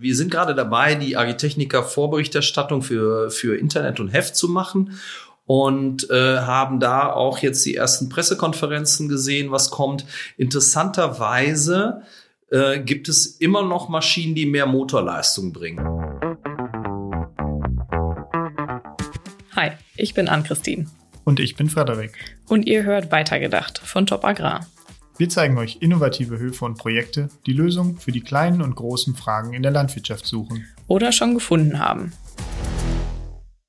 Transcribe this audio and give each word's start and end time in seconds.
Wir 0.00 0.16
sind 0.16 0.32
gerade 0.32 0.56
dabei, 0.56 0.96
die 0.96 1.16
Agitechniker 1.16 1.84
Vorberichterstattung 1.84 2.82
für, 2.82 3.30
für 3.30 3.56
Internet 3.56 4.00
und 4.00 4.08
Heft 4.08 4.34
zu 4.34 4.48
machen 4.48 4.98
und 5.46 6.10
äh, 6.10 6.38
haben 6.38 6.80
da 6.80 7.12
auch 7.12 7.38
jetzt 7.38 7.64
die 7.64 7.76
ersten 7.76 8.08
Pressekonferenzen 8.08 9.08
gesehen, 9.08 9.52
was 9.52 9.70
kommt. 9.70 10.04
Interessanterweise 10.36 12.02
äh, 12.50 12.80
gibt 12.80 13.08
es 13.08 13.26
immer 13.26 13.62
noch 13.62 13.88
Maschinen, 13.88 14.34
die 14.34 14.46
mehr 14.46 14.66
Motorleistung 14.66 15.52
bringen. 15.52 15.86
Hi, 19.54 19.70
ich 19.96 20.14
bin 20.14 20.28
Ann-Christine. 20.28 20.86
Und 21.22 21.38
ich 21.38 21.54
bin 21.54 21.70
Frederik. 21.70 22.18
Und 22.48 22.66
ihr 22.66 22.82
hört 22.82 23.12
Weitergedacht 23.12 23.78
von 23.78 24.06
Top 24.06 24.24
Agrar. 24.24 24.66
Wir 25.16 25.28
zeigen 25.28 25.56
euch 25.58 25.76
innovative 25.78 26.40
Höfe 26.40 26.64
und 26.64 26.76
Projekte, 26.76 27.28
die 27.46 27.52
Lösungen 27.52 27.98
für 27.98 28.10
die 28.10 28.20
kleinen 28.20 28.60
und 28.60 28.74
großen 28.74 29.14
Fragen 29.14 29.54
in 29.54 29.62
der 29.62 29.70
Landwirtschaft 29.70 30.26
suchen. 30.26 30.66
Oder 30.88 31.12
schon 31.12 31.34
gefunden 31.34 31.78
haben. 31.78 32.12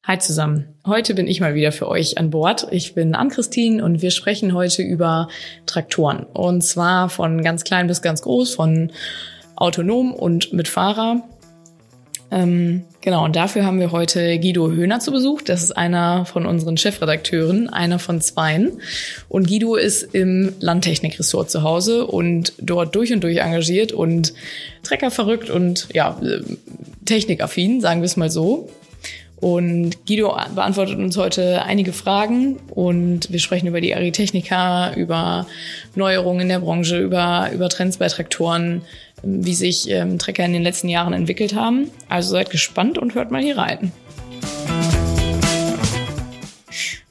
Hi 0.08 0.18
zusammen. 0.18 0.74
Heute 0.88 1.14
bin 1.14 1.28
ich 1.28 1.42
mal 1.42 1.54
wieder 1.54 1.72
für 1.72 1.88
euch 1.88 2.18
an 2.18 2.32
Bord. 2.32 2.68
Ich 2.72 2.96
bin 2.96 3.14
Ann-Christine 3.14 3.86
und 3.86 4.02
wir 4.02 4.10
sprechen 4.10 4.56
heute 4.56 4.82
über 4.82 5.30
Traktoren. 5.68 6.24
Und 6.24 6.64
zwar 6.64 7.10
von 7.10 7.44
ganz 7.44 7.64
klein 7.64 7.86
bis 7.86 8.02
ganz 8.02 8.24
groß, 8.24 8.56
von 8.56 8.92
autonom 9.56 10.16
und 10.16 10.52
mit 10.52 10.68
Fahrer. 10.68 11.22
Ähm, 12.32 12.84
genau, 13.02 13.24
und 13.24 13.36
dafür 13.36 13.66
haben 13.66 13.80
wir 13.80 13.92
heute 13.92 14.40
Guido 14.40 14.72
Höhner 14.72 15.00
zu 15.00 15.12
Besuch. 15.12 15.42
Das 15.42 15.64
ist 15.64 15.72
einer 15.72 16.26
von 16.26 16.46
unseren 16.46 16.78
Chefredakteuren, 16.78 17.70
einer 17.70 18.00
von 18.00 18.20
zweien. 18.22 18.82
Und 19.30 19.48
Guido 19.48 19.76
ist 19.76 20.04
im 20.16 20.54
Landtechnikressort 20.60 21.52
zu 21.52 21.64
Hause 21.64 22.08
und 22.08 22.54
dort 22.58 22.96
durch 22.96 23.14
und 23.14 23.24
durch 23.24 23.38
engagiert 23.38 23.92
und 23.92 24.34
Trecker 24.84 25.12
verrückt 25.12 25.50
und 25.50 25.88
ja, 25.94 26.20
technikaffin, 27.06 27.82
sagen 27.82 28.02
wir 28.02 28.06
es 28.06 28.18
mal 28.18 28.30
so. 28.30 28.70
Und 29.38 30.08
Guido 30.08 30.36
beantwortet 30.56 30.98
uns 30.98 31.18
heute 31.18 31.62
einige 31.64 31.94
Fragen 31.94 32.56
und 32.70 33.32
wir 33.32 33.40
sprechen 33.40 33.68
über 33.68 33.82
die 33.82 33.94
Agritechnika, 33.94 34.94
über 34.96 35.46
Neuerungen 35.94 36.42
in 36.42 36.50
der 36.50 36.60
Branche, 36.60 37.00
über, 37.00 37.50
über 37.54 37.70
Trends 37.70 37.98
bei 37.98 38.08
Traktoren, 38.08 38.82
wie 39.26 39.56
sich 39.56 39.90
ähm, 39.90 40.20
Trecker 40.20 40.46
in 40.46 40.54
den 40.54 40.64
letzten 40.64 40.88
Jahren 40.88 41.14
entwickelt 41.14 41.56
haben. 41.56 41.90
Also 42.08 42.32
seid 42.32 42.52
gespannt 42.52 42.98
und 42.98 43.16
hört 43.16 43.32
mal 43.32 43.42
hier 43.42 43.58
rein. 43.58 43.92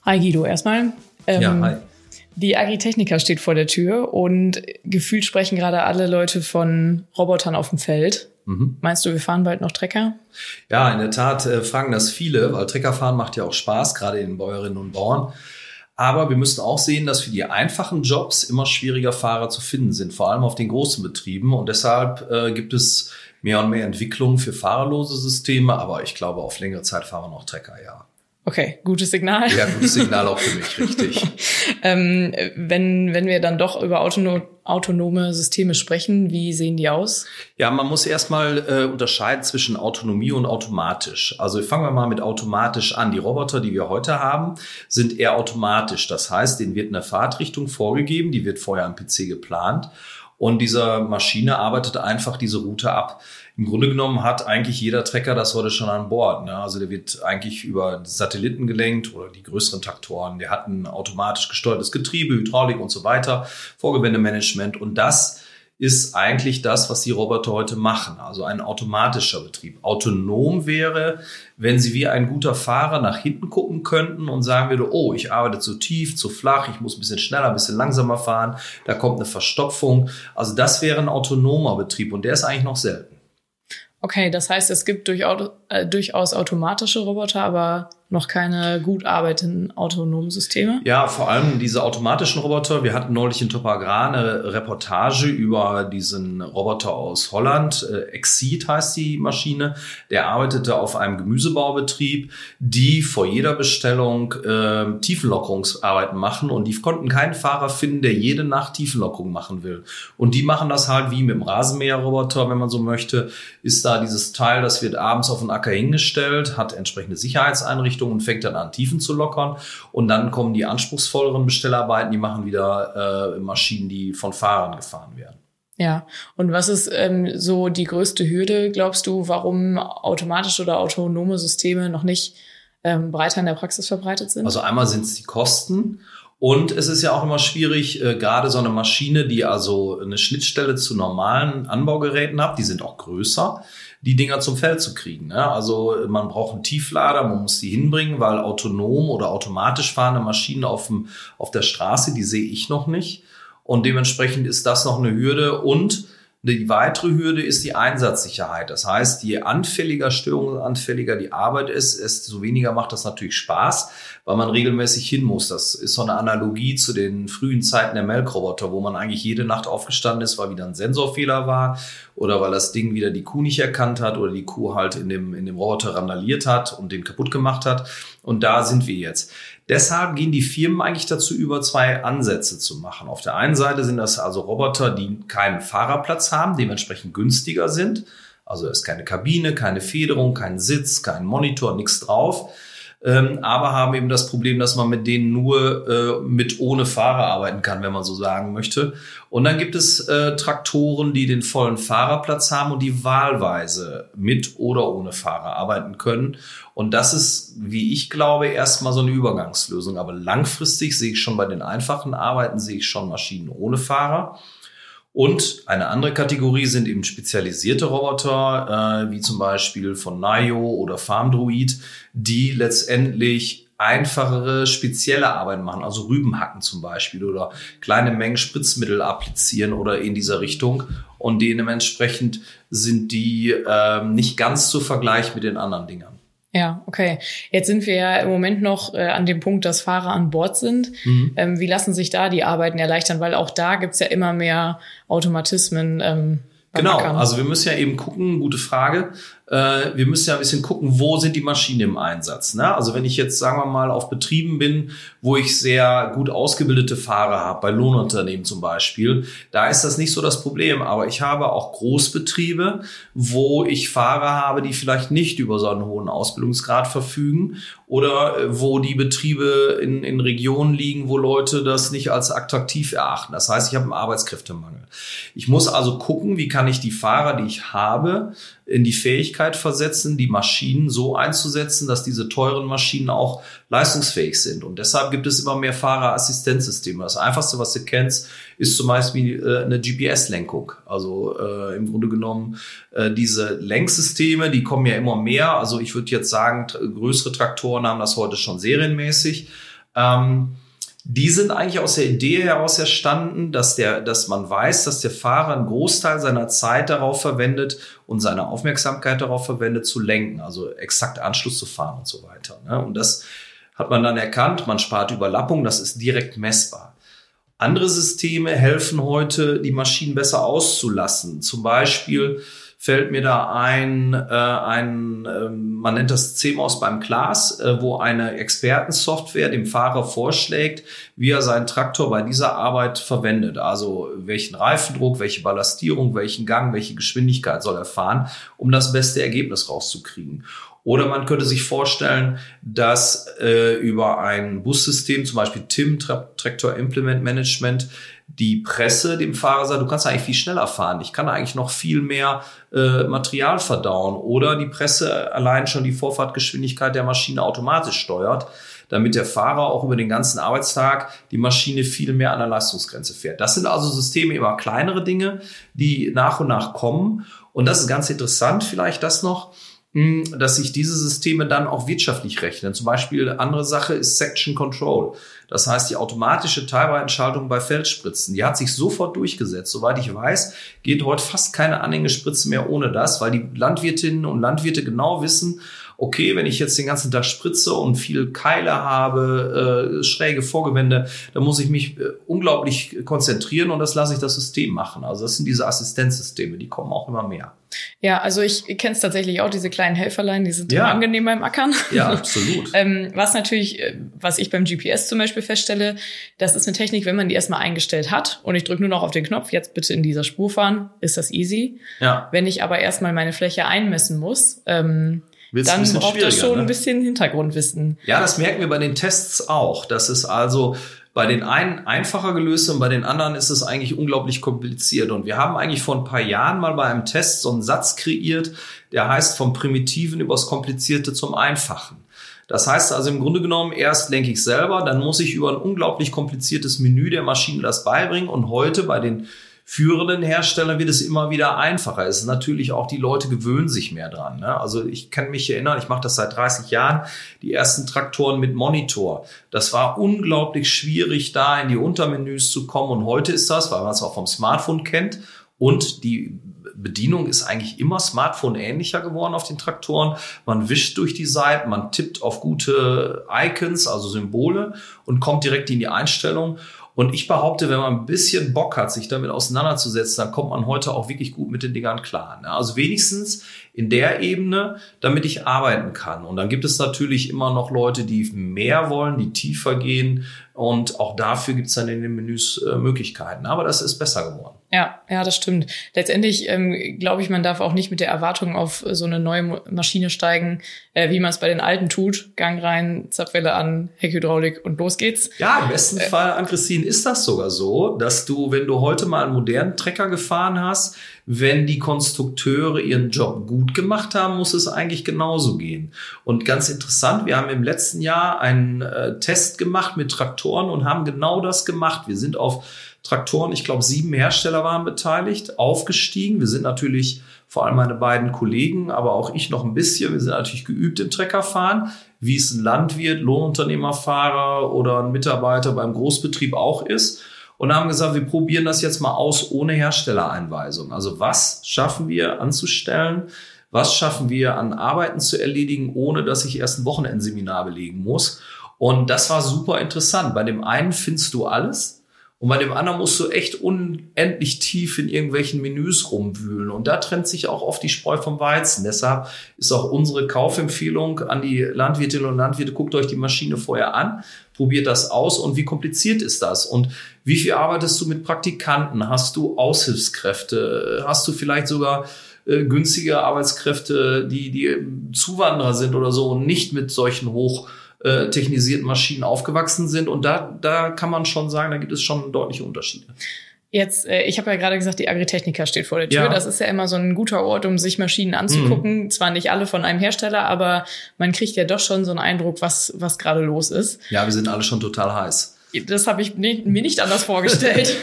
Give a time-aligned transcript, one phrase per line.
[0.03, 0.93] Hi Guido, erstmal.
[1.27, 1.77] Ähm, ja, hi.
[2.37, 7.71] Die Agritechnika steht vor der Tür und gefühlt sprechen gerade alle Leute von Robotern auf
[7.71, 8.29] dem Feld.
[8.45, 8.77] Mhm.
[8.81, 10.15] Meinst du, wir fahren bald noch Trecker?
[10.69, 14.19] Ja, in der Tat äh, fragen das viele, weil Treckerfahren macht ja auch Spaß, gerade
[14.19, 15.33] den Bäuerinnen und Bauern.
[15.97, 19.93] Aber wir müssen auch sehen, dass für die einfachen Jobs immer schwieriger Fahrer zu finden
[19.93, 21.55] sind, vor allem auf den großen Betrieben.
[21.55, 25.75] Und deshalb äh, gibt es mehr und mehr Entwicklungen für fahrerlose Systeme.
[25.75, 28.07] Aber ich glaube, auf längere Zeit fahren wir noch Trecker, ja.
[28.47, 29.51] Okay, gutes Signal.
[29.57, 31.27] Ja, gutes Signal auch für mich, richtig.
[31.83, 37.27] ähm, wenn, wenn wir dann doch über autono autonome Systeme sprechen, wie sehen die aus?
[37.57, 41.37] Ja, man muss erstmal äh, unterscheiden zwischen Autonomie und automatisch.
[41.39, 43.13] Also fangen wir mal mit automatisch an.
[43.13, 44.55] Die Roboter, die wir heute haben,
[44.89, 46.07] sind eher automatisch.
[46.07, 49.91] Das heißt, denen wird eine Fahrtrichtung vorgegeben, die wird vorher am PC geplant
[50.37, 53.23] und dieser Maschine arbeitet einfach diese Route ab
[53.57, 56.45] im Grunde genommen hat eigentlich jeder Trecker das heute schon an Bord.
[56.45, 56.57] Ne?
[56.57, 60.41] Also der wird eigentlich über Satelliten gelenkt oder die größeren Traktoren.
[60.41, 63.47] Der hat ein automatisch gesteuertes Getriebe, Hydraulik und so weiter,
[63.79, 65.45] Vorgewändemanagement und das
[65.77, 68.19] ist eigentlich das, was die Roboter heute machen.
[68.21, 69.79] Also ein automatischer Betrieb.
[69.83, 71.21] Autonom wäre,
[71.57, 75.33] wenn sie wie ein guter Fahrer nach hinten gucken könnten und sagen würde, oh, ich
[75.33, 78.95] arbeite zu tief, zu flach, ich muss ein bisschen schneller, ein bisschen langsamer fahren, da
[78.95, 80.11] kommt eine Verstopfung.
[80.37, 83.14] Also das wäre ein autonomer Betrieb und der ist eigentlich noch selten.
[84.05, 89.77] Okay, das heißt, es gibt durchaus, äh, durchaus automatische Roboter, aber noch keine gut arbeitenden
[89.77, 90.81] autonomen Systeme?
[90.85, 92.83] Ja, vor allem diese automatischen Roboter.
[92.83, 97.87] Wir hatten neulich in Top Agrar eine Reportage über diesen Roboter aus Holland.
[97.93, 99.75] Äh, Exceed heißt die Maschine.
[100.11, 107.09] Der arbeitete auf einem Gemüsebaubetrieb, die vor jeder Bestellung äh, Tiefenlockerungsarbeiten machen und die konnten
[107.09, 109.85] keinen Fahrer finden, der jede Nacht Tiefenlockerung machen will.
[110.17, 113.31] Und die machen das halt wie mit dem Rasenmäherroboter, wenn man so möchte.
[113.63, 118.13] Ist da dieses Teil, das wird abends auf den Acker hingestellt, hat entsprechende Sicherheitseinrichtungen Richtung
[118.13, 119.57] und fängt dann an, Tiefen zu lockern.
[119.93, 125.17] Und dann kommen die anspruchsvolleren Bestellarbeiten, die machen wieder äh, Maschinen, die von Fahrern gefahren
[125.17, 125.39] werden.
[125.77, 126.07] Ja,
[126.37, 131.89] und was ist ähm, so die größte Hürde, glaubst du, warum automatische oder autonome Systeme
[131.89, 132.37] noch nicht
[132.85, 134.47] ähm, breiter in der Praxis verbreitet sind?
[134.47, 136.01] Also einmal sind es die Kosten
[136.39, 140.19] und es ist ja auch immer schwierig, äh, gerade so eine Maschine, die also eine
[140.19, 143.63] Schnittstelle zu normalen Anbaugeräten hat, die sind auch größer
[144.05, 145.29] die Dinger zum Feld zu kriegen.
[145.29, 145.51] Ne?
[145.51, 150.65] Also man braucht einen Tieflader, man muss die hinbringen, weil autonom oder automatisch fahrende Maschinen
[150.65, 151.09] auf, dem,
[151.39, 153.25] auf der Straße, die sehe ich noch nicht.
[153.63, 155.63] Und dementsprechend ist das noch eine Hürde.
[155.63, 156.05] Und
[156.53, 158.69] die weitere Hürde ist die Einsatzsicherheit.
[158.69, 163.91] Das heißt, je anfälliger, störungsanfälliger die Arbeit ist, desto weniger macht das natürlich Spaß,
[164.27, 165.49] weil man regelmäßig hin muss.
[165.49, 169.45] Das ist so eine Analogie zu den frühen Zeiten der Melkroboter, wo man eigentlich jede
[169.45, 171.79] Nacht aufgestanden ist, weil wieder ein Sensorfehler war
[172.17, 175.09] oder weil das Ding wieder die Kuh nicht erkannt hat oder die Kuh halt in
[175.09, 177.89] dem, in dem Roboter randaliert hat und den kaputt gemacht hat.
[178.23, 179.33] Und da sind wir jetzt.
[179.69, 183.09] Deshalb gehen die Firmen eigentlich dazu über, zwei Ansätze zu machen.
[183.09, 188.05] Auf der einen Seite sind das also Roboter, die keinen Fahrerplatz haben, dementsprechend günstiger sind.
[188.45, 192.51] Also es ist keine Kabine, keine Federung, kein Sitz, kein Monitor, nichts drauf
[193.05, 197.27] ähm, aber haben eben das Problem, dass man mit denen nur äh, mit ohne Fahrer
[197.27, 198.95] arbeiten kann, wenn man so sagen möchte.
[199.29, 204.55] Und dann gibt es äh, Traktoren, die den vollen Fahrerplatz haben und die wahlweise mit
[204.57, 206.39] oder ohne Fahrer arbeiten können.
[206.73, 209.99] Und das ist, wie ich glaube, erstmal so eine Übergangslösung.
[209.99, 214.39] Aber langfristig sehe ich schon bei den einfachen Arbeiten, sehe ich schon Maschinen ohne Fahrer.
[215.15, 220.99] Und eine andere Kategorie sind eben spezialisierte Roboter, äh, wie zum Beispiel von Nio oder
[220.99, 221.79] FarmDroid,
[222.13, 227.51] die letztendlich einfachere, spezielle Arbeiten machen, also Rüben hacken zum Beispiel oder
[227.81, 230.83] kleine Mengen Spritzmittel applizieren oder in dieser Richtung.
[231.19, 232.41] Und dementsprechend
[232.71, 236.14] sind die äh, nicht ganz zu vergleichen mit den anderen Dingern.
[236.55, 237.19] Ja, okay.
[237.51, 240.57] Jetzt sind wir ja im Moment noch äh, an dem Punkt, dass Fahrer an Bord
[240.57, 240.93] sind.
[241.05, 241.33] Mhm.
[241.35, 243.19] Ähm, wie lassen sich da die Arbeiten erleichtern?
[243.19, 244.79] Weil auch da gibt's ja immer mehr
[245.09, 246.01] Automatismen.
[246.01, 246.39] Ähm,
[246.73, 249.15] genau, also wir müssen ja eben gucken, gute Frage,
[249.47, 252.55] äh, wir müssen ja ein bisschen gucken, wo sind die Maschinen im Einsatz.
[252.55, 252.75] Ne?
[252.75, 256.97] Also wenn ich jetzt, sagen wir mal, auf Betrieben bin, wo ich sehr gut ausgebildete
[256.97, 260.81] Fahrer habe, bei Lohnunternehmen zum Beispiel, da ist das nicht so das Problem.
[260.81, 262.81] Aber ich habe auch Großbetriebe,
[263.13, 268.61] wo ich Fahrer habe, die vielleicht nicht über so einen hohen Ausbildungsgrad verfügen oder äh,
[268.61, 273.35] wo die Betriebe in, in Regionen liegen, wo Leute das nicht als attraktiv erachten.
[273.35, 274.81] Das heißt, ich habe einen Arbeitskräftemangel.
[275.35, 278.33] Ich muss also gucken, wie kann ich die Fahrer, die ich habe,
[278.67, 284.65] in die Fähigkeit versetzen, die Maschinen so einzusetzen, dass diese teuren Maschinen auch leistungsfähig sind.
[284.65, 287.03] Und deshalb gibt es immer mehr Fahrerassistenzsysteme.
[287.03, 290.73] Das einfachste, was du kennst, ist zum Beispiel äh, eine GPS-Lenkung.
[290.87, 292.59] Also äh, im Grunde genommen
[292.93, 295.57] äh, diese Lenksysteme, die kommen ja immer mehr.
[295.59, 299.49] Also ich würde jetzt sagen, größere Traktoren haben das heute schon serienmäßig.
[299.95, 300.57] Ähm,
[301.07, 305.11] die sind eigentlich aus der Idee heraus erstanden, dass der, dass man weiß, dass der
[305.11, 310.73] Fahrer einen Großteil seiner Zeit darauf verwendet und seine Aufmerksamkeit darauf verwendet, zu lenken, also
[310.73, 312.59] exakt Anschluss zu fahren und so weiter.
[312.67, 312.83] Ne?
[312.83, 313.25] Und das
[313.75, 316.97] hat man dann erkannt, man spart Überlappung, das ist direkt messbar.
[317.59, 321.43] Andere Systeme helfen heute, die Maschinen besser auszulassen.
[321.43, 322.43] Zum Beispiel
[322.85, 327.97] fällt mir da ein, äh, ein äh, man nennt das CMOS beim Glas, äh, wo
[327.97, 330.85] eine Expertensoftware dem Fahrer vorschlägt,
[331.17, 333.57] wie er seinen Traktor bei dieser Arbeit verwendet.
[333.57, 338.29] Also welchen Reifendruck, welche Ballastierung, welchen Gang, welche Geschwindigkeit soll er fahren,
[338.59, 340.45] um das beste Ergebnis rauszukriegen.
[340.85, 347.25] Oder man könnte sich vorstellen, dass äh, über ein Bussystem, zum Beispiel TIM, Tractor Implement
[347.25, 347.89] Management,
[348.27, 351.01] die Presse dem Fahrer sagt, du kannst eigentlich viel schneller fahren.
[351.01, 352.43] Ich kann eigentlich noch viel mehr
[352.73, 354.17] äh, Material verdauen.
[354.17, 358.47] Oder die Presse allein schon die Vorfahrtgeschwindigkeit der Maschine automatisch steuert,
[358.89, 363.15] damit der Fahrer auch über den ganzen Arbeitstag die Maschine viel mehr an der Leistungsgrenze
[363.15, 363.41] fährt.
[363.41, 365.41] Das sind also Systeme, immer kleinere Dinge,
[365.75, 367.25] die nach und nach kommen.
[367.53, 369.55] Und das ist ganz interessant, vielleicht das noch
[369.95, 372.75] dass sich diese Systeme dann auch wirtschaftlich rechnen.
[372.75, 375.13] Zum Beispiel andere Sache ist Section Control.
[375.49, 379.71] Das heißt, die automatische Teilweitentschaltung bei Feldspritzen, die hat sich sofort durchgesetzt.
[379.71, 384.41] Soweit ich weiß, geht heute fast keine Anhängespritze mehr ohne das, weil die Landwirtinnen und
[384.41, 385.61] Landwirte genau wissen,
[385.97, 391.07] okay, wenn ich jetzt den ganzen Tag spritze und viel Keile habe, äh, schräge Vorgewände,
[391.35, 395.05] dann muss ich mich äh, unglaublich konzentrieren und das lasse ich das System machen.
[395.05, 397.53] Also das sind diese Assistenzsysteme, die kommen auch immer mehr.
[398.05, 400.91] Ja, also ich kenne es tatsächlich auch, diese kleinen Helferlein, die sind ja.
[400.91, 401.75] angenehm beim Ackern.
[401.91, 402.69] Ja, absolut.
[402.75, 405.97] ähm, was natürlich, äh, was ich beim GPS zum Beispiel feststelle,
[406.37, 409.03] das ist eine Technik, wenn man die erstmal eingestellt hat und ich drücke nur noch
[409.03, 411.81] auf den Knopf, jetzt bitte in dieser Spur fahren, ist das easy.
[411.99, 412.29] Ja.
[412.31, 416.61] Wenn ich aber erstmal meine Fläche einmessen muss, ähm, Wird's dann braucht das schon ne?
[416.61, 417.97] ein bisschen Hintergrundwissen.
[418.05, 419.87] Ja, das merken wir bei den Tests auch.
[419.87, 420.77] Das ist also
[421.15, 425.13] bei den einen einfacher gelöst und bei den anderen ist es eigentlich unglaublich kompliziert.
[425.13, 427.95] Und wir haben eigentlich vor ein paar Jahren mal bei einem Test so einen Satz
[427.95, 428.51] kreiert,
[428.91, 431.99] der heißt vom Primitiven übers Komplizierte zum Einfachen.
[432.49, 435.57] Das heißt also im Grunde genommen, erst lenke ich selber, dann muss ich über ein
[435.57, 438.29] unglaublich kompliziertes Menü der Maschine das beibringen.
[438.29, 439.29] Und heute bei den
[439.67, 442.07] führenden Herstellern wird es immer wieder einfacher.
[442.07, 444.41] Es ist natürlich auch, die Leute gewöhnen sich mehr dran.
[444.41, 444.61] Ne?
[444.61, 447.07] Also ich kann mich erinnern, ich mache das seit 30 Jahren,
[447.41, 449.25] die ersten Traktoren mit Monitor.
[449.51, 452.99] Das war unglaublich schwierig, da in die Untermenüs zu kommen.
[452.99, 455.21] Und heute ist das, weil man es auch vom Smartphone kennt
[455.59, 456.39] und die
[456.77, 460.17] Bedienung ist eigentlich immer Smartphone ähnlicher geworden auf den Traktoren.
[460.45, 465.71] Man wischt durch die Seiten, man tippt auf gute Icons, also Symbole und kommt direkt
[465.71, 466.59] in die Einstellung.
[466.95, 470.67] Und ich behaupte, wenn man ein bisschen Bock hat, sich damit auseinanderzusetzen, dann kommt man
[470.67, 472.41] heute auch wirklich gut mit den Dingern klar.
[472.41, 472.51] Ne?
[472.51, 473.43] Also wenigstens
[473.75, 476.25] in der Ebene, damit ich arbeiten kann.
[476.25, 480.25] Und dann gibt es natürlich immer noch Leute, die mehr wollen, die tiefer gehen.
[480.53, 483.47] Und auch dafür gibt es dann in den Menüs äh, Möglichkeiten.
[483.47, 484.55] Aber das ist besser geworden.
[484.71, 485.67] Ja, ja, das stimmt.
[485.95, 489.63] Letztendlich ähm, glaube ich, man darf auch nicht mit der Erwartung auf so eine neue
[489.69, 490.63] Maschine steigen,
[490.95, 492.31] äh, wie man es bei den alten tut.
[492.37, 495.31] Gang rein, Zapfwelle an, Heckhydraulik und los geht's.
[495.39, 498.81] Ja, im besten äh, Fall, an Christine, ist das sogar so, dass du, wenn du
[498.81, 504.37] heute mal einen modernen Trecker gefahren hast, wenn die Konstrukteure ihren Job gut gemacht haben,
[504.37, 505.93] muss es eigentlich genauso gehen.
[506.25, 510.85] Und ganz interessant, wir haben im letzten Jahr einen äh, Test gemacht mit Traktoren und
[510.85, 512.09] haben genau das gemacht.
[512.09, 512.67] Wir sind auf
[513.03, 513.53] Traktoren.
[513.53, 516.41] Ich glaube, sieben Hersteller waren beteiligt, aufgestiegen.
[516.41, 520.13] Wir sind natürlich vor allem meine beiden Kollegen, aber auch ich noch ein bisschen.
[520.13, 521.91] Wir sind natürlich geübt im Treckerfahren,
[522.21, 527.23] wie es ein Landwirt, Lohnunternehmerfahrer oder ein Mitarbeiter beim Großbetrieb auch ist.
[527.65, 530.93] Und haben gesagt, wir probieren das jetzt mal aus ohne Herstellereinweisung.
[530.93, 533.29] Also was schaffen wir anzustellen?
[533.71, 538.43] Was schaffen wir an Arbeiten zu erledigen, ohne dass ich erst ein Wochenendseminar belegen muss?
[538.77, 540.35] Und das war super interessant.
[540.35, 542.04] Bei dem einen findest du alles.
[542.45, 546.69] Und bei dem anderen musst du echt unendlich tief in irgendwelchen Menüs rumwühlen.
[546.69, 548.85] Und da trennt sich auch oft die Spreu vom Weizen.
[548.85, 553.95] Deshalb ist auch unsere Kaufempfehlung an die Landwirtinnen und Landwirte, guckt euch die Maschine vorher
[553.95, 556.67] an, probiert das aus und wie kompliziert ist das?
[556.67, 556.89] Und
[557.25, 559.09] wie viel arbeitest du mit Praktikanten?
[559.09, 561.03] Hast du Aushilfskräfte?
[561.07, 562.05] Hast du vielleicht sogar
[562.45, 564.77] äh, günstige Arbeitskräfte, die, die
[565.15, 567.71] Zuwanderer sind oder so und nicht mit solchen hoch
[568.05, 570.09] äh, technisierten Maschinen aufgewachsen sind.
[570.09, 573.07] Und da, da kann man schon sagen, da gibt es schon deutliche Unterschiede.
[573.71, 576.23] Jetzt, äh, ich habe ja gerade gesagt, die Agritechnica steht vor der Tür.
[576.23, 576.29] Ja.
[576.29, 579.11] Das ist ja immer so ein guter Ort, um sich Maschinen anzugucken.
[579.11, 580.85] Zwar nicht alle von einem Hersteller, aber
[581.19, 584.01] man kriegt ja doch schon so einen Eindruck, was, was gerade los ist.
[584.11, 585.54] Ja, wir sind alle schon total heiß.
[585.87, 587.97] Das habe ich ni- mir nicht anders vorgestellt.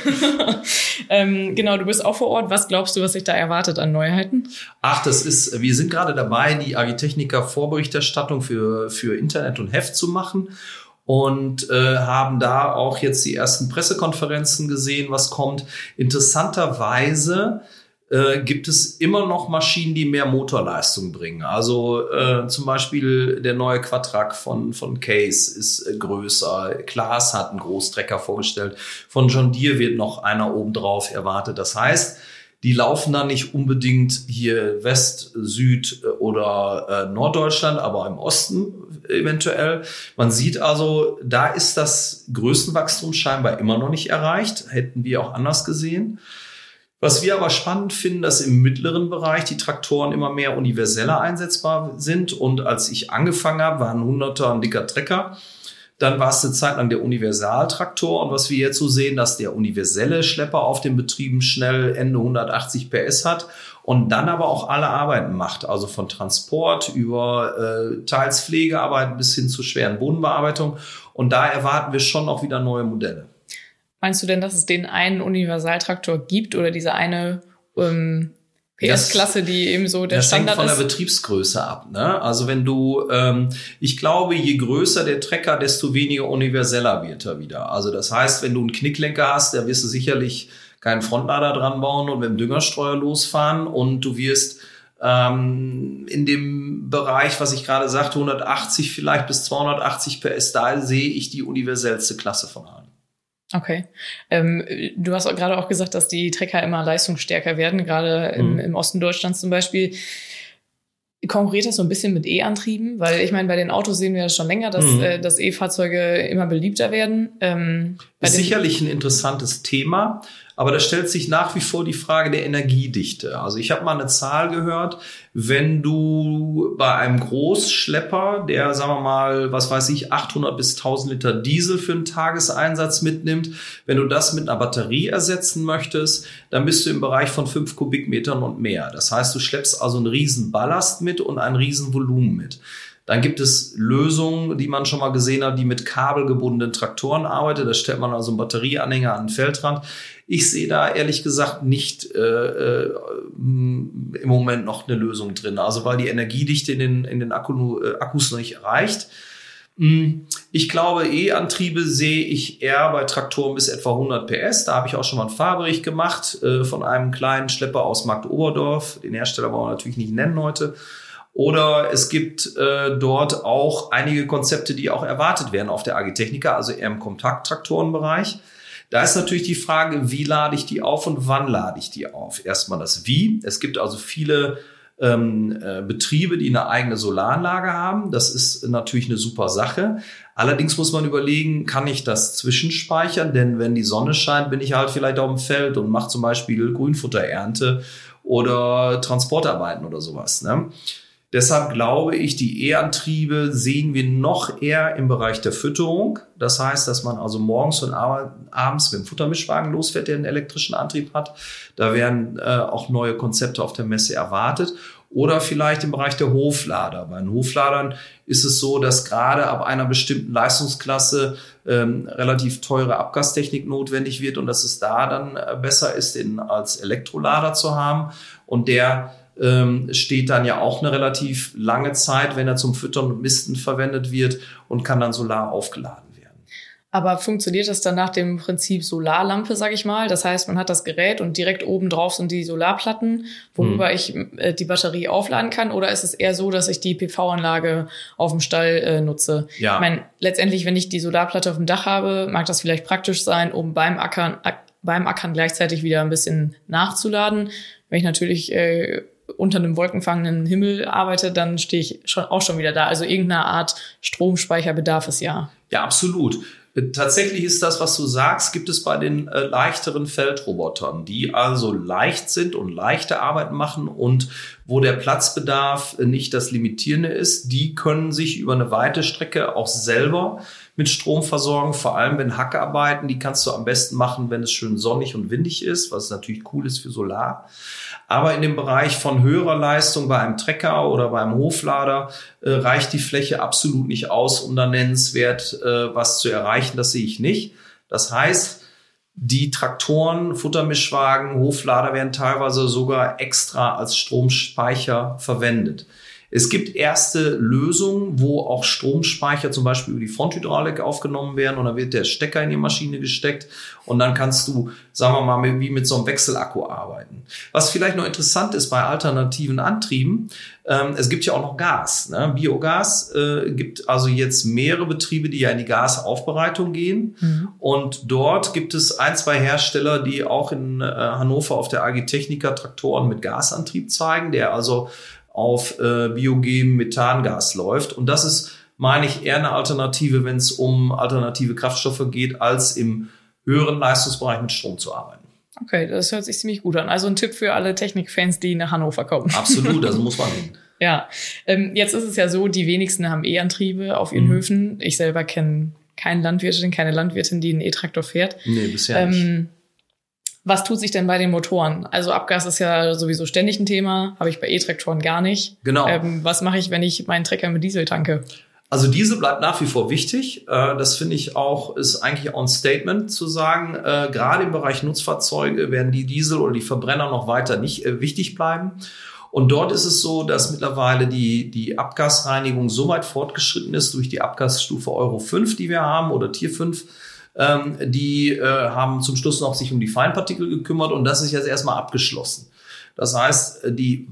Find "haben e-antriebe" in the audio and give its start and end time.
353.10-353.98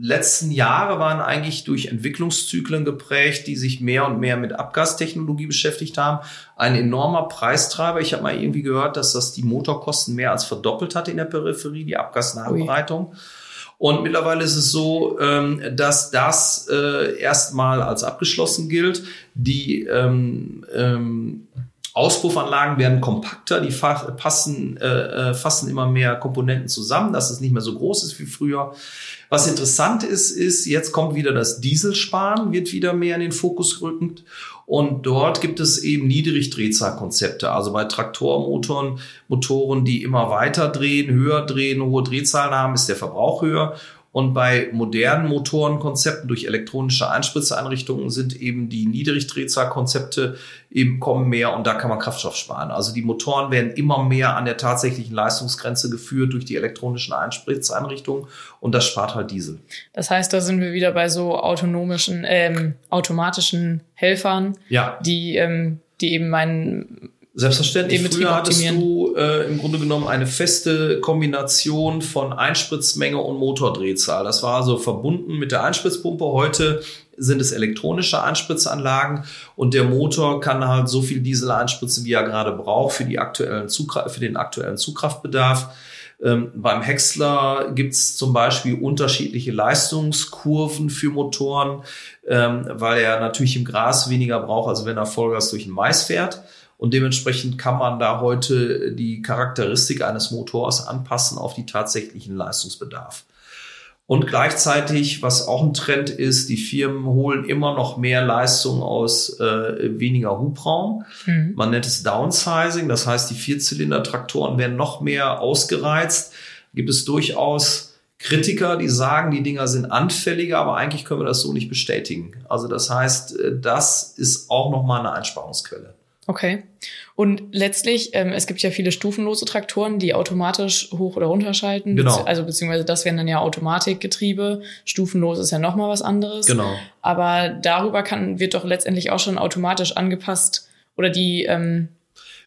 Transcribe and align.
letzten 0.00 0.50
Jahre 0.50 0.98
waren 0.98 1.20
eigentlich 1.20 1.64
durch 1.64 1.86
Entwicklungszyklen 1.86 2.84
geprägt, 2.84 3.46
die 3.46 3.56
sich 3.56 3.80
mehr 3.80 4.06
und 4.06 4.18
mehr 4.18 4.36
mit 4.36 4.52
Abgastechnologie 4.52 5.46
beschäftigt 5.46 5.98
haben. 5.98 6.26
Ein 6.56 6.74
enormer 6.74 7.28
Preistreiber. 7.28 8.00
Ich 8.00 8.12
habe 8.12 8.22
mal 8.22 8.36
irgendwie 8.36 8.62
gehört, 8.62 8.96
dass 8.96 9.12
das 9.12 9.32
die 9.32 9.44
Motorkosten 9.44 10.14
mehr 10.14 10.32
als 10.32 10.44
verdoppelt 10.44 10.94
hat 10.94 11.08
in 11.08 11.16
der 11.16 11.26
Peripherie, 11.26 11.84
die 11.84 11.96
Abgasnachbereitung. 11.96 13.14
Und 13.78 14.02
mittlerweile 14.02 14.44
ist 14.44 14.56
es 14.56 14.70
so, 14.70 15.18
ähm, 15.20 15.60
dass 15.76 16.10
das 16.10 16.68
äh, 16.70 17.18
erstmal 17.18 17.82
als 17.82 18.02
abgeschlossen 18.02 18.68
gilt. 18.68 19.02
Die 19.34 19.82
ähm, 19.82 20.64
ähm, 20.74 21.48
Auspuffanlagen 21.94 22.76
werden 22.78 23.00
kompakter, 23.00 23.60
die 23.60 23.72
passen, 23.72 24.76
äh, 24.78 25.30
äh, 25.30 25.34
fassen 25.34 25.70
immer 25.70 25.86
mehr 25.86 26.16
Komponenten 26.16 26.66
zusammen, 26.66 27.12
dass 27.12 27.30
es 27.30 27.40
nicht 27.40 27.52
mehr 27.52 27.62
so 27.62 27.76
groß 27.76 28.02
ist 28.02 28.18
wie 28.18 28.26
früher. 28.26 28.74
Was 29.28 29.46
interessant 29.46 30.02
ist, 30.02 30.32
ist, 30.32 30.66
jetzt 30.66 30.90
kommt 30.90 31.14
wieder 31.14 31.32
das 31.32 31.60
Dieselsparen, 31.60 32.50
wird 32.50 32.72
wieder 32.72 32.94
mehr 32.94 33.14
in 33.14 33.20
den 33.20 33.32
Fokus 33.32 33.78
gerückt. 33.78 34.24
Und 34.66 35.06
dort 35.06 35.40
gibt 35.40 35.60
es 35.60 35.84
eben 35.84 36.08
Niedrigdrehzahlkonzepte. 36.08 37.52
Also 37.52 37.72
bei 37.72 37.84
Traktormotoren, 37.84 38.98
Motoren, 39.28 39.84
die 39.84 40.02
immer 40.02 40.30
weiter 40.30 40.68
drehen, 40.70 41.14
höher 41.14 41.46
drehen, 41.46 41.80
hohe 41.80 42.02
Drehzahlen 42.02 42.54
haben, 42.54 42.74
ist 42.74 42.88
der 42.88 42.96
Verbrauch 42.96 43.42
höher. 43.42 43.76
Und 44.14 44.32
bei 44.32 44.68
modernen 44.70 45.26
Motorenkonzepten 45.26 46.28
durch 46.28 46.44
elektronische 46.44 47.10
Einspritzeinrichtungen 47.10 48.10
sind 48.10 48.40
eben 48.40 48.68
die 48.68 48.86
Niedrigdrehzahlkonzepte 48.86 50.38
eben 50.70 51.00
kommen 51.00 51.28
mehr 51.28 51.52
und 51.52 51.66
da 51.66 51.74
kann 51.74 51.90
man 51.90 51.98
Kraftstoff 51.98 52.36
sparen. 52.36 52.70
Also 52.70 52.94
die 52.94 53.02
Motoren 53.02 53.50
werden 53.50 53.72
immer 53.72 54.04
mehr 54.04 54.36
an 54.36 54.44
der 54.44 54.56
tatsächlichen 54.56 55.16
Leistungsgrenze 55.16 55.90
geführt 55.90 56.32
durch 56.32 56.44
die 56.44 56.54
elektronischen 56.54 57.12
Einspritzeinrichtungen 57.12 58.28
und 58.60 58.72
das 58.72 58.86
spart 58.86 59.16
halt 59.16 59.32
Diesel. 59.32 59.58
Das 59.92 60.10
heißt, 60.10 60.32
da 60.32 60.40
sind 60.40 60.60
wir 60.60 60.72
wieder 60.72 60.92
bei 60.92 61.08
so 61.08 61.36
autonomischen, 61.36 62.24
ähm, 62.24 62.74
automatischen 62.90 63.82
Helfern, 63.94 64.56
ja. 64.68 64.96
die, 65.04 65.38
ähm, 65.38 65.80
die 66.00 66.12
eben 66.12 66.28
meinen 66.28 67.10
Selbstverständlich. 67.36 68.00
Früher 68.08 68.32
hattest 68.32 68.64
du 68.70 69.16
äh, 69.16 69.48
im 69.48 69.58
Grunde 69.58 69.80
genommen 69.80 70.06
eine 70.06 70.26
feste 70.26 71.00
Kombination 71.00 72.00
von 72.00 72.32
Einspritzmenge 72.32 73.18
und 73.18 73.38
Motordrehzahl. 73.38 74.22
Das 74.22 74.44
war 74.44 74.54
also 74.54 74.78
verbunden 74.78 75.36
mit 75.36 75.50
der 75.50 75.64
Einspritzpumpe. 75.64 76.24
Heute 76.24 76.82
sind 77.16 77.40
es 77.40 77.50
elektronische 77.50 78.22
Einspritzanlagen 78.22 79.24
und 79.56 79.74
der 79.74 79.82
Motor 79.82 80.40
kann 80.40 80.66
halt 80.66 80.88
so 80.88 81.02
viel 81.02 81.20
Diesel 81.20 81.50
einspritzen, 81.50 82.04
wie 82.04 82.12
er 82.12 82.22
gerade 82.22 82.52
braucht 82.52 82.94
für, 82.94 83.04
die 83.04 83.18
aktuellen 83.18 83.68
Zugkraft, 83.68 84.14
für 84.14 84.20
den 84.20 84.36
aktuellen 84.36 84.76
Zugkraftbedarf. 84.76 85.70
Ähm, 86.22 86.52
beim 86.54 86.82
Häcksler 86.82 87.72
gibt's 87.74 88.16
zum 88.16 88.32
Beispiel 88.32 88.74
unterschiedliche 88.80 89.50
Leistungskurven 89.50 90.88
für 90.88 91.10
Motoren, 91.10 91.82
ähm, 92.28 92.66
weil 92.70 93.00
er 93.00 93.18
natürlich 93.18 93.56
im 93.56 93.64
Gras 93.64 94.08
weniger 94.08 94.38
braucht, 94.38 94.68
als 94.68 94.84
wenn 94.84 94.96
er 94.96 95.06
Vollgas 95.06 95.50
durch 95.50 95.64
den 95.64 95.72
Mais 95.72 96.04
fährt. 96.04 96.42
Und 96.84 96.92
dementsprechend 96.92 97.56
kann 97.56 97.78
man 97.78 97.98
da 97.98 98.20
heute 98.20 98.92
die 98.92 99.22
Charakteristik 99.22 100.02
eines 100.02 100.30
Motors 100.32 100.86
anpassen 100.86 101.38
auf 101.38 101.54
die 101.54 101.64
tatsächlichen 101.64 102.36
Leistungsbedarf. 102.36 103.24
Und 104.04 104.26
gleichzeitig, 104.26 105.22
was 105.22 105.48
auch 105.48 105.62
ein 105.62 105.72
Trend 105.72 106.10
ist, 106.10 106.50
die 106.50 106.58
Firmen 106.58 107.06
holen 107.06 107.46
immer 107.46 107.74
noch 107.74 107.96
mehr 107.96 108.22
Leistung 108.22 108.82
aus 108.82 109.40
äh, 109.40 109.98
weniger 109.98 110.38
Hubraum. 110.38 111.06
Mhm. 111.24 111.54
Man 111.56 111.70
nennt 111.70 111.86
es 111.86 112.02
Downsizing, 112.02 112.86
das 112.86 113.06
heißt, 113.06 113.30
die 113.30 113.34
Vierzylinder-Traktoren 113.34 114.58
werden 114.58 114.76
noch 114.76 115.00
mehr 115.00 115.40
ausgereizt. 115.40 116.34
Gibt 116.74 116.90
es 116.90 117.06
durchaus 117.06 117.94
Kritiker, 118.18 118.76
die 118.76 118.90
sagen, 118.90 119.30
die 119.30 119.42
Dinger 119.42 119.68
sind 119.68 119.86
anfälliger, 119.86 120.58
aber 120.58 120.76
eigentlich 120.76 121.06
können 121.06 121.20
wir 121.20 121.26
das 121.26 121.40
so 121.40 121.54
nicht 121.54 121.70
bestätigen. 121.70 122.32
Also 122.46 122.68
das 122.68 122.90
heißt, 122.90 123.40
äh, 123.40 123.58
das 123.58 124.12
ist 124.18 124.50
auch 124.50 124.70
nochmal 124.70 125.00
eine 125.00 125.12
Einsparungsquelle. 125.12 125.93
Okay. 126.26 126.62
Und 127.16 127.42
letztlich, 127.52 128.10
ähm, 128.14 128.32
es 128.32 128.46
gibt 128.46 128.60
ja 128.62 128.70
viele 128.70 128.92
stufenlose 128.92 129.44
Traktoren, 129.44 129.98
die 129.98 130.14
automatisch 130.14 130.90
hoch- 130.92 131.16
oder 131.16 131.26
runterschalten. 131.26 131.96
Genau. 131.96 132.22
Also 132.24 132.44
beziehungsweise 132.44 132.84
das 132.84 133.04
wären 133.04 133.16
dann 133.16 133.28
ja 133.28 133.38
Automatikgetriebe. 133.38 134.62
Stufenlos 134.84 135.38
ist 135.38 135.50
ja 135.50 135.58
nochmal 135.58 135.88
was 135.88 136.02
anderes. 136.02 136.46
Genau. 136.46 136.74
Aber 137.02 137.50
darüber 137.50 138.02
kann, 138.02 138.40
wird 138.40 138.54
doch 138.54 138.64
letztendlich 138.64 139.10
auch 139.10 139.18
schon 139.18 139.38
automatisch 139.38 139.96
angepasst 139.96 140.68
oder 140.96 141.10
die, 141.10 141.44
ähm, 141.44 141.88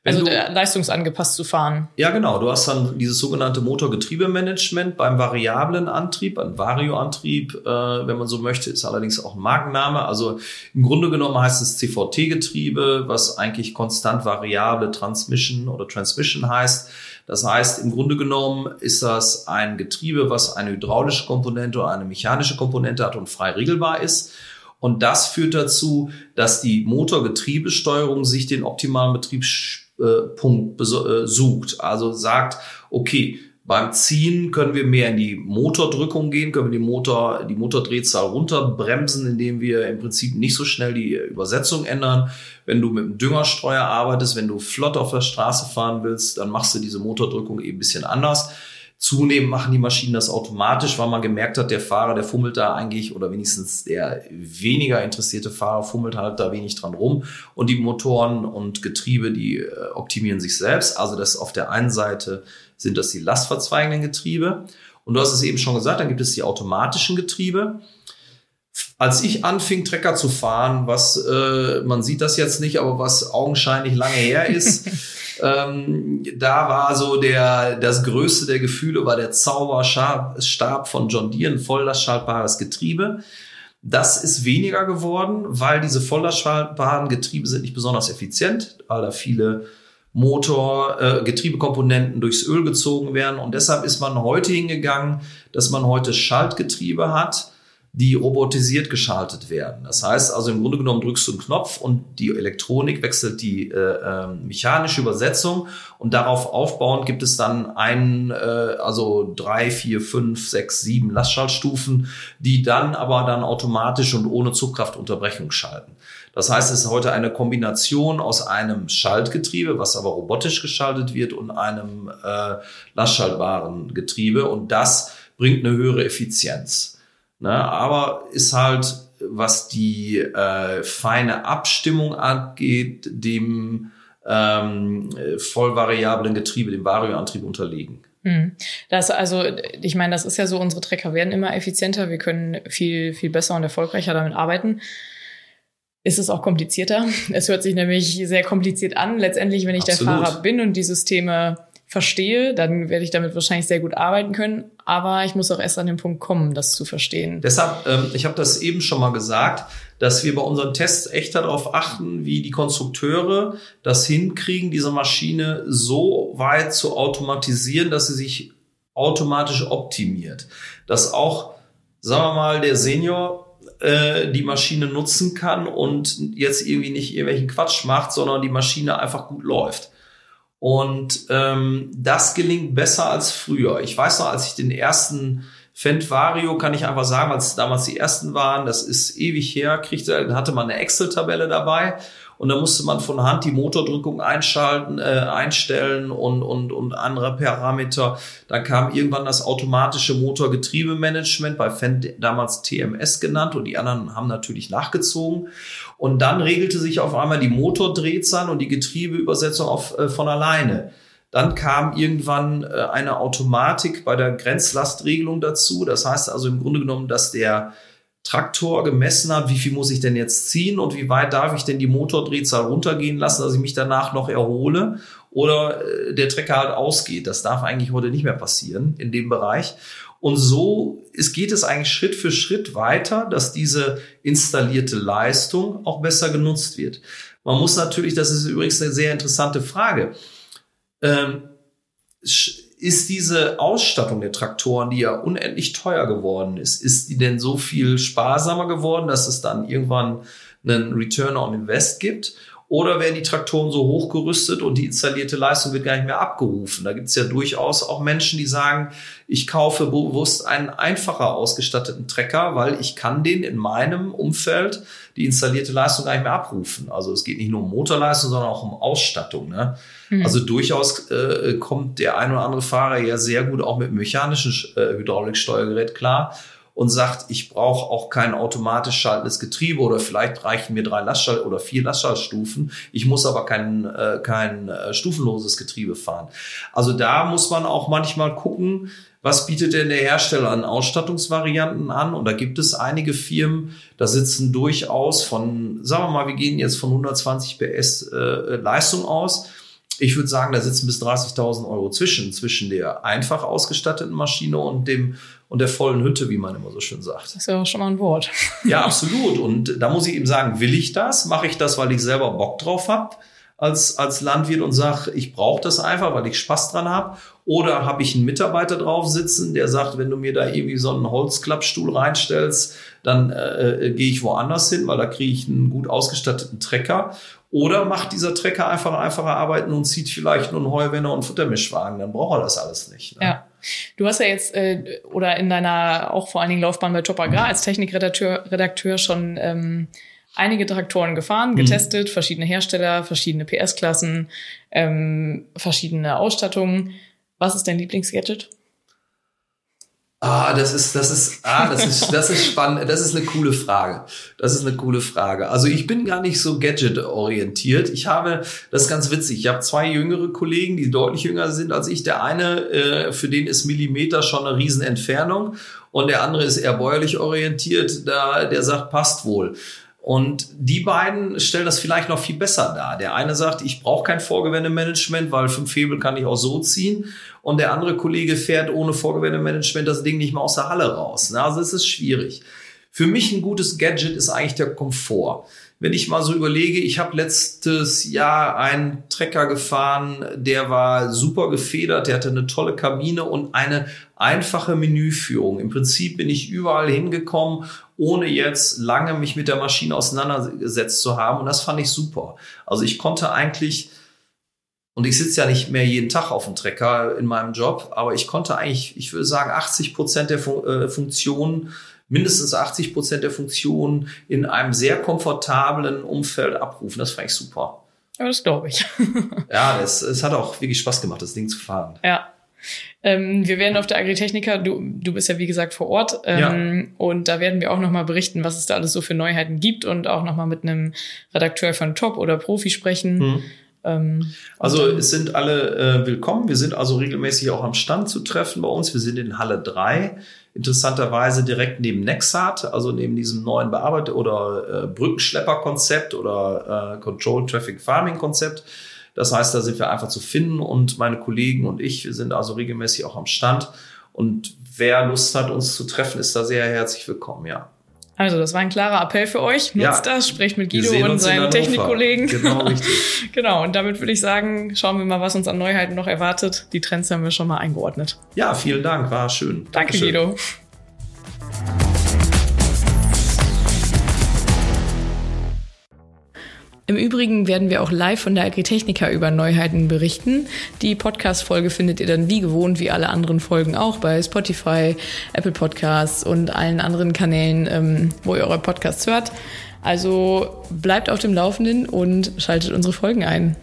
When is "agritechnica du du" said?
423.99-425.13